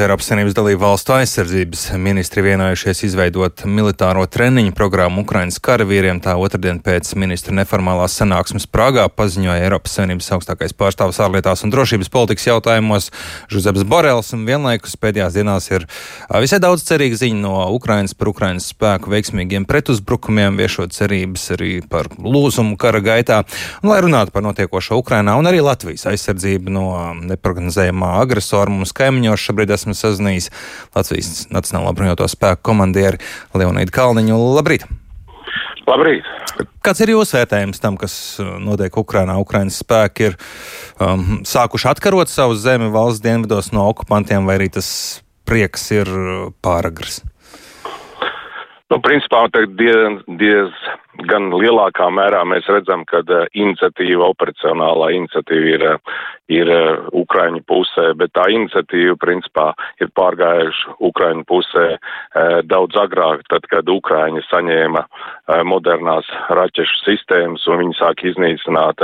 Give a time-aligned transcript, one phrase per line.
[0.00, 6.20] Eiropas Savienības dalību valstu aizsardzības ministri vienojušies izveidot militāro treniņu programmu Ukraiņas karavīriem.
[6.24, 12.08] Tā otrdien pēc ministra neformālās sanāksmes Prāgā paziņoja Eiropas Savienības augstākais pārstāvs ārlietās un drošības
[12.14, 13.10] politikas jautājumos
[13.52, 15.84] Žuzeps Borels, vienlaikus pēdējās dienās ir
[16.40, 22.08] visai daudz cerīgu ziņu no Ukraiņas par Ukraiņas spēku veiksmīgiem pretuzbrukumiem, viešot cerības arī par
[22.16, 23.42] lūzumu kara gaitā,
[23.82, 26.88] un lai runātu par notiekošo Ukrainā un arī Latvijas aizsardzību no
[27.34, 30.50] neprognozējumā agresora mums kaimiņos šobrīd esmu sazinājies
[30.96, 33.20] Latvijas Nacionālā bruņoto spēku komandieri
[33.58, 34.38] Leonīdu Kalniņu.
[34.56, 34.86] Labrīt!
[35.90, 36.28] Labrīt!
[36.82, 39.36] Kāds ir jūsu vērtējums tam, kas uh, notiek Ukrajinā?
[39.42, 40.38] Ukraiņas spēki ir
[41.02, 44.88] um, sākuši atkarot savu zemi valsts dienvidos no okupantiem, vai arī tas
[45.48, 47.20] prieks ir uh, pāragrs?
[48.92, 56.18] Nu, principā, diez, diezgan lielākā mērā mēs redzam, ka uh, iniciatīva, operacionālā iniciatīva ir, uh,
[56.52, 63.46] ir uh, Ukraiņu pusē, bet tā iniciatīva, principā, ir pārgājuši Ukraiņu pusē uh, daudz agrāk,
[63.48, 65.06] tad, kad Ukraiņa saņēma
[65.64, 69.00] modernās raķešu sistēmas un viņi sāk iznīcināt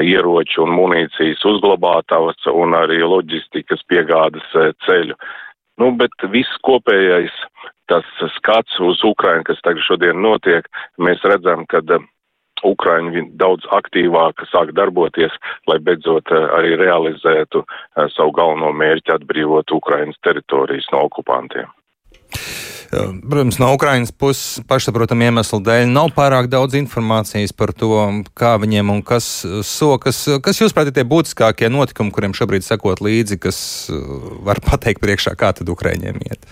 [0.00, 4.48] ieroču un munīcijas uzglabātavas un arī loģistikas piegādes
[4.86, 5.18] ceļu.
[5.80, 7.36] Nu, bet viss kopējais
[7.90, 10.68] tas skats uz Ukrainu, kas tagad šodien notiek,
[11.02, 12.06] mēs redzam, ka eh,
[12.66, 15.34] Ukraiņi daudz aktīvāk sāk darboties,
[15.70, 21.70] lai beidzot eh, arī realizētu eh, savu galveno mērķi atbrīvot Ukrainas teritorijas no okupantiem.
[22.90, 27.92] Protams, no Ukraiņas puses pašsaprotam iemeslu dēļ nav pārāk daudz informācijas par to,
[28.34, 29.28] kā viņiem un kas
[29.66, 30.24] sokas.
[30.42, 33.60] Kas jūs prāt ir tie būtiskākie notikumi, kuriem šobrīd sekot līdzi, kas
[34.42, 36.50] var pateikt priekšā, kā tad Ukraiņiem iet?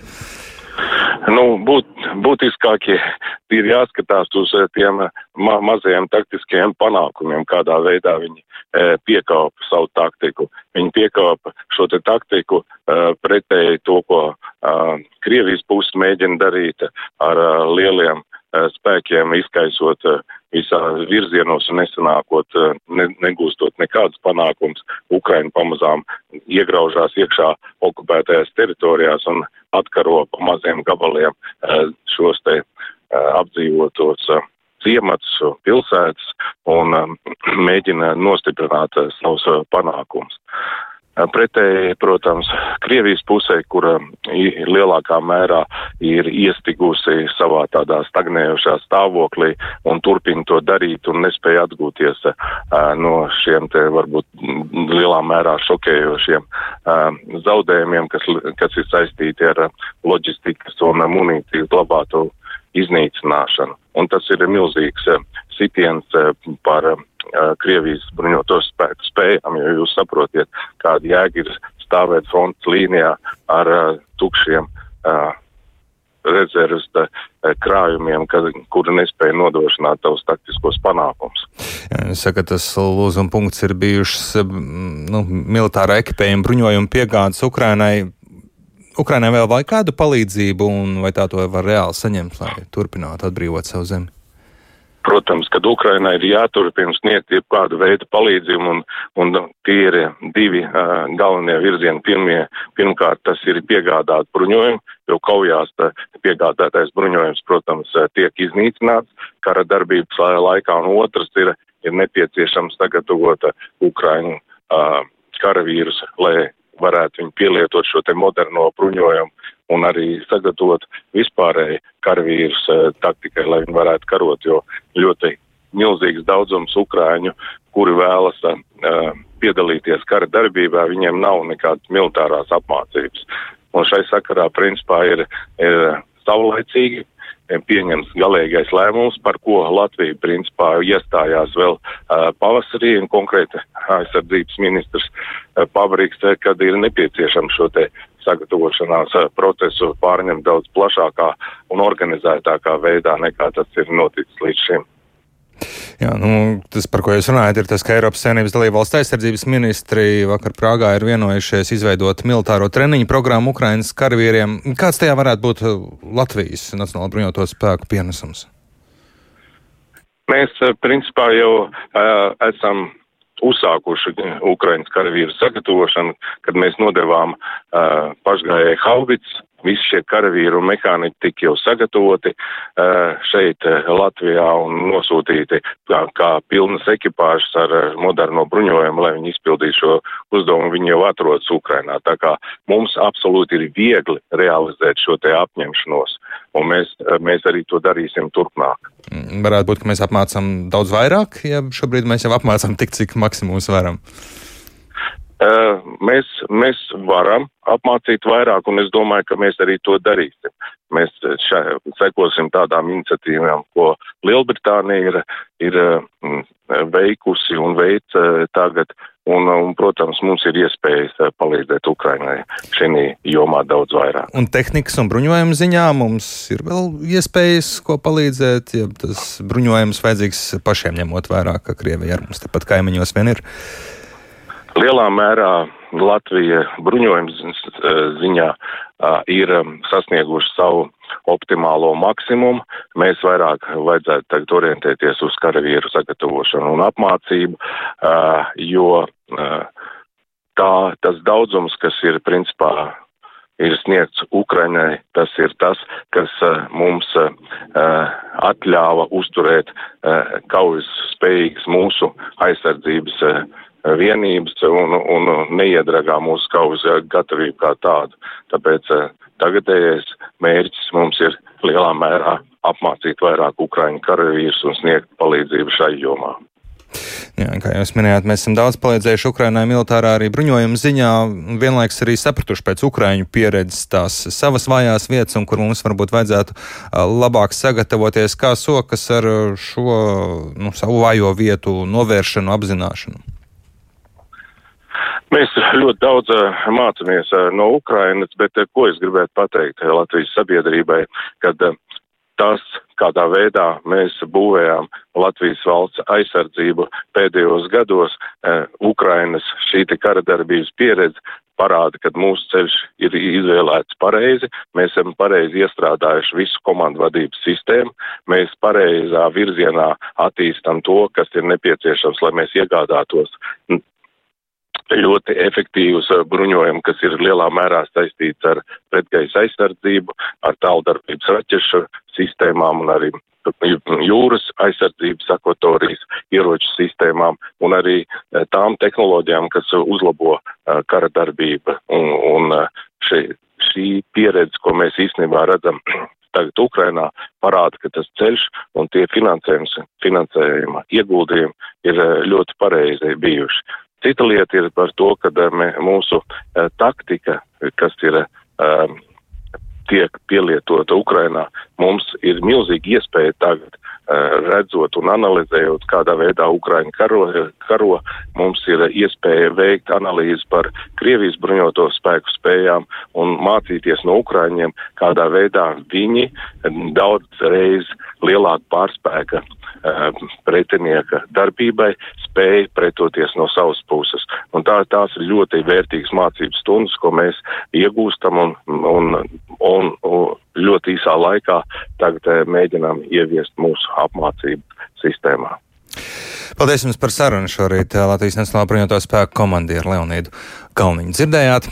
[1.28, 1.88] Nu, būt,
[2.24, 2.96] būtiskākie
[3.52, 9.68] ir jāskatās uz eh, tiem eh, ma mazajiem taktiskajiem panākumiem, kādā veidā viņi e, piekāpa
[9.68, 10.48] savu taktiku.
[10.76, 14.72] Viņi piekāpa šo te taktiku e, pretēji to, ko e,
[15.24, 16.86] Krievijas puses mēģina darīt
[17.24, 18.22] ar e, lieliem
[18.78, 20.18] spēkiem, izkaisot e,
[20.54, 20.78] visā
[21.10, 22.56] virzienos un nesanākot,
[22.88, 24.80] ne, negūstot nekādus panākums.
[25.12, 26.04] Ukraina pamazām
[26.46, 27.52] iegraužās iekšā
[27.84, 29.44] okupētajās teritorijās un
[29.76, 32.64] atkaro pa maziem gabaliem eh, šos te eh,
[33.40, 34.48] apdzīvotos eh,
[34.84, 36.32] ciematus, pilsētas
[36.70, 36.96] un
[37.68, 40.40] mēģina nostiprināt savus panākumus.
[41.18, 42.46] Pretēji, protams,
[42.84, 43.96] Krievijas pusē, kura
[44.28, 45.64] lielākā mērā
[46.04, 49.54] ir iestigusi savā tādā stagnējošā stāvoklī
[49.88, 52.22] un turpina to darīt un nespēja atgūties
[53.02, 54.26] no šiem te varbūt
[54.94, 56.46] lielā mērā šokējošiem
[57.48, 58.30] zaudējumiem, kas,
[58.60, 59.66] kas ir saistīti ar
[60.06, 62.28] loģistikas un munīcijas glabātu
[62.78, 63.74] iznīcināšanu.
[63.98, 65.06] Un tas ir milzīgs
[65.58, 66.18] sitiens
[66.62, 66.86] par
[67.62, 70.48] Krievijas bruņoto spēku spējām, jo jūs saprotiet,
[70.88, 71.52] kāda jēga ir
[71.84, 73.12] stāvēt fronts līnijā
[73.52, 75.36] ar uh, tukšiem uh,
[76.28, 76.88] rezerves
[77.62, 81.46] krājumiem, kad, kuri nespēja nodrošināt tavus taktiskos panākumus.
[82.18, 88.10] Saka, tas lūzuma punkts ir bijušas nu, militāra ekipējuma bruņojuma piegādes Ukrainai.
[88.98, 93.70] Ukrainai vēl vajag kādu palīdzību, un vai tā to var reāli saņemt, lai turpinātu atbrīvot
[93.70, 94.10] savu zemi?
[95.06, 98.80] Protams, kad Ukrainai ir jāturpina sniegt jebkādu veidu palīdzību, un,
[99.22, 99.96] un tie ir
[100.34, 102.02] divi uh, galvenie virzieni.
[102.04, 102.40] Pirmie,
[102.76, 105.72] pirmkārt, tas ir piegādāt bruņojumu, jo kaujās
[106.26, 111.54] piegādātais bruņojums, protams, tiek iznīcināts kara darbības laikā, un otrs ir,
[111.86, 113.48] ir nepieciešams sagatavot
[113.80, 115.00] Ukrainu uh,
[115.40, 116.50] karavīrus, lai
[116.82, 120.84] varētu viņi pielietot šo te moderno bruņojumu un arī sagatavot
[121.16, 124.62] vispārēji karavīrus uh, taktikai, lai viņi varētu karot, jo
[124.96, 125.34] ļoti
[125.76, 127.34] milzīgs daudzums ukrāņu,
[127.76, 129.12] kuri vēlas uh,
[129.42, 133.26] piedalīties kara darbībā, viņiem nav nekādas militārās apmācības.
[133.76, 135.26] Un šai sakarā principā ir,
[135.60, 135.78] ir
[136.24, 137.04] savlaicīgi
[137.48, 145.08] pieņems galīgais lēmums, par ko Latvija principā iestājās vēl uh, pavasarī, un konkrēti aizsardzības ministrs
[145.08, 147.88] uh, Pabriks, kad ir nepieciešams šo te
[148.26, 151.32] sagatavošanās procesu pārņemt daudz plašākā
[151.72, 154.88] un organizētākā veidā nekā tas ir noticis līdz šim.
[155.98, 160.06] Jā, nu, tas, par ko jūs runājat, ir tas, ka Eiropas Savienības dalībvalsts aizsardzības ministri
[160.30, 164.60] vakar Prāgā ir vienojušies izveidot militāro treniņu programmu Ukrainas karavīriem.
[164.78, 165.64] Kāds tajā varētu būt
[166.20, 168.46] Latvijas Nacionālo bruņoto spēku pienesums?
[170.28, 170.52] Mēs,
[170.84, 172.90] principā, jau uh, esam
[173.44, 174.14] uzsākuši
[174.46, 176.14] Ukrainas karavīru sagatavošanu,
[176.46, 182.34] kad mēs nodevām uh, pašgājēju haubits visi šie karavīri un mehāniķi tika jau sagatavoti
[183.30, 189.98] šeit Latvijā un nosūtīti kā, kā pilnas ekipāžas ar moderno bruņojumu, lai viņi izpildītu šo
[190.36, 190.70] uzdevumu.
[190.74, 191.98] Viņi jau atrodas Ukrainā.
[192.06, 192.36] Tā kā
[192.70, 196.18] mums absolūti ir viegli realizēt šo te apņemšanos,
[196.58, 196.90] un mēs,
[197.24, 198.90] mēs arī to darīsim turpmāk.
[199.12, 203.16] Mm, varētu būt, ka mēs apmācām daudz vairāk, ja šobrīd mēs jau apmācām tik, cik
[203.20, 204.02] maksimums varam.
[206.02, 210.50] Mēs, mēs varam apmācīt vairāk, un es domāju, ka mēs arī to darīsim.
[210.94, 211.12] Mēs
[211.44, 211.60] šā,
[212.00, 213.92] sekosim tādām iniciatīvām, ko
[214.26, 215.20] Lielbritānija ir,
[215.62, 215.78] ir
[216.90, 218.18] veikusi un veic
[218.56, 218.90] tagad,
[219.28, 222.38] un, un, protams, mums ir iespējas palīdzēt Ukrainai
[222.76, 222.88] šī
[223.28, 224.32] jomā daudz vairāk.
[224.38, 230.42] Un tehnikas un bruņojuma ziņā mums ir vēl iespējas, ko palīdzēt, ja tas bruņojums vajadzīgs
[230.64, 233.44] pašiem ņemot vērā, ka Krievija ar mums tepat kaimiņos vien ir.
[234.78, 235.66] Lielā mērā
[235.98, 237.54] Latvija bruņojuma
[238.20, 238.46] ziņā
[239.32, 239.52] ir
[239.88, 240.84] sasnieguši savu
[241.32, 242.62] optimālo maksimumu.
[243.00, 247.58] Mēs vairāk vajadzētu tagad orientēties uz karavīru sagatavošanu un apmācību,
[248.68, 249.02] jo
[250.60, 250.72] tā,
[251.02, 252.72] tas daudzums, kas ir principā
[253.58, 255.80] ir sniegts Ukrainai, tas ir tas,
[256.14, 256.30] kas
[256.70, 257.08] mums
[257.74, 259.72] atļāva uzturēt
[260.52, 262.12] kaujas spējīgas mūsu
[262.46, 263.24] aizsardzības
[263.84, 268.18] vienības un, un neiedragā mūsu kaujas gatavību kā tādu.
[268.52, 269.08] Tāpēc eh,
[269.42, 270.12] tagadējais
[270.44, 272.38] mērķis mums ir lielā mērā
[272.68, 276.36] apmācīt vairāk ukraiņu karavīrus un sniegt palīdzību šai jomā.
[277.38, 281.10] Jā, kā jūs minējāt, mēs esam daudz palīdzējuši Ukraiņai militārā arī bruņojuma ziņā,
[281.62, 286.56] vienlaikus arī sapratuši pēc Ukraiņu pieredzes tās savas vājās vietas, un kur mums varbūt vajadzētu
[287.20, 289.98] labāk sagatavoties, kā sokas ar šo
[290.58, 293.27] nu, savu vājo vietu novēršanu, apzināšanu.
[295.34, 300.32] Mēs ļoti daudz uh, mācāmies uh, no Ukrainas, bet uh, ko es gribētu pateikt Latvijas
[300.36, 301.02] sabiedrībai,
[301.44, 301.60] kad
[302.38, 302.62] tas,
[303.00, 304.86] kādā veidā mēs būvējām
[305.18, 306.86] Latvijas valsts aizsardzību
[307.18, 308.14] pēdējos gados,
[308.78, 311.18] Ukrainas šī kara darbības pieredze
[311.58, 314.46] parāda, ka mūsu ceļš ir izvēlēts pareizi,
[314.78, 317.90] mēs esam pareizi iestrādājuši visu komandu vadības sistēmu,
[318.30, 319.90] mēs pareizā virzienā
[320.28, 323.34] attīstam to, kas ir nepieciešams, lai mēs iegādātos
[324.96, 328.62] ļoti efektīvus uh, bruņojumu, kas ir lielā mērā saistīts ar
[328.92, 331.84] pretgaisa aizsardzību, ar tāldarbības raķešu
[332.16, 333.12] sistēmām un arī
[334.04, 336.02] jūras aizsardzības akvatorijas
[336.34, 341.78] ieroču sistēmām un arī uh, tām tehnoloģijām, kas uzlabo uh, kara darbību.
[341.88, 342.54] Un, un
[343.08, 343.24] šī,
[343.70, 345.80] šī pieredze, ko mēs īstenībā redzam
[346.36, 347.08] tagad Ukrainā,
[347.42, 348.46] parāda, ka tas ceļš
[348.78, 351.54] un tie finansējuma ieguldījumi
[351.88, 353.62] ir ļoti pareizi bijuši.
[354.04, 357.40] Cita lieta ir par to, ka eh, mūsu eh, taktika,
[357.76, 358.24] kas ir
[359.88, 361.46] tiek pielietota Ukrainā,
[361.80, 363.88] mums ir milzīgi iespēja tagad uh,
[364.48, 367.22] redzot un analizējot, kādā veidā Ukraina karo,
[367.66, 367.98] karo,
[368.38, 370.70] mums ir iespēja veikt analīzi par
[371.00, 376.28] Krievijas bruņoto spēku spējām un mācīties no Ukraiņiem, kādā veidā viņi
[376.96, 377.88] daudz reiz
[378.24, 379.44] lielāku pārspēka
[380.48, 381.92] pretinieka darbībai
[382.24, 384.24] spēja pretoties no savas puses.
[384.56, 387.38] Un tā, tās ir ļoti vērtīgas mācības stundas, ko mēs
[387.76, 389.14] iegūstam un, un,
[389.60, 390.28] un, un
[390.58, 391.62] ļoti īsā laikā
[392.02, 394.62] tagad uh, mēģinām ieviest mūsu apmācību
[395.02, 395.56] sistēmā.
[396.58, 400.32] Paldies jums par sarunu šorīt Latvijas Nacionālā bruņoto spēku komandieru Leonīdu
[400.78, 401.12] Kalniņu.
[401.14, 401.66] Dzirdējāt,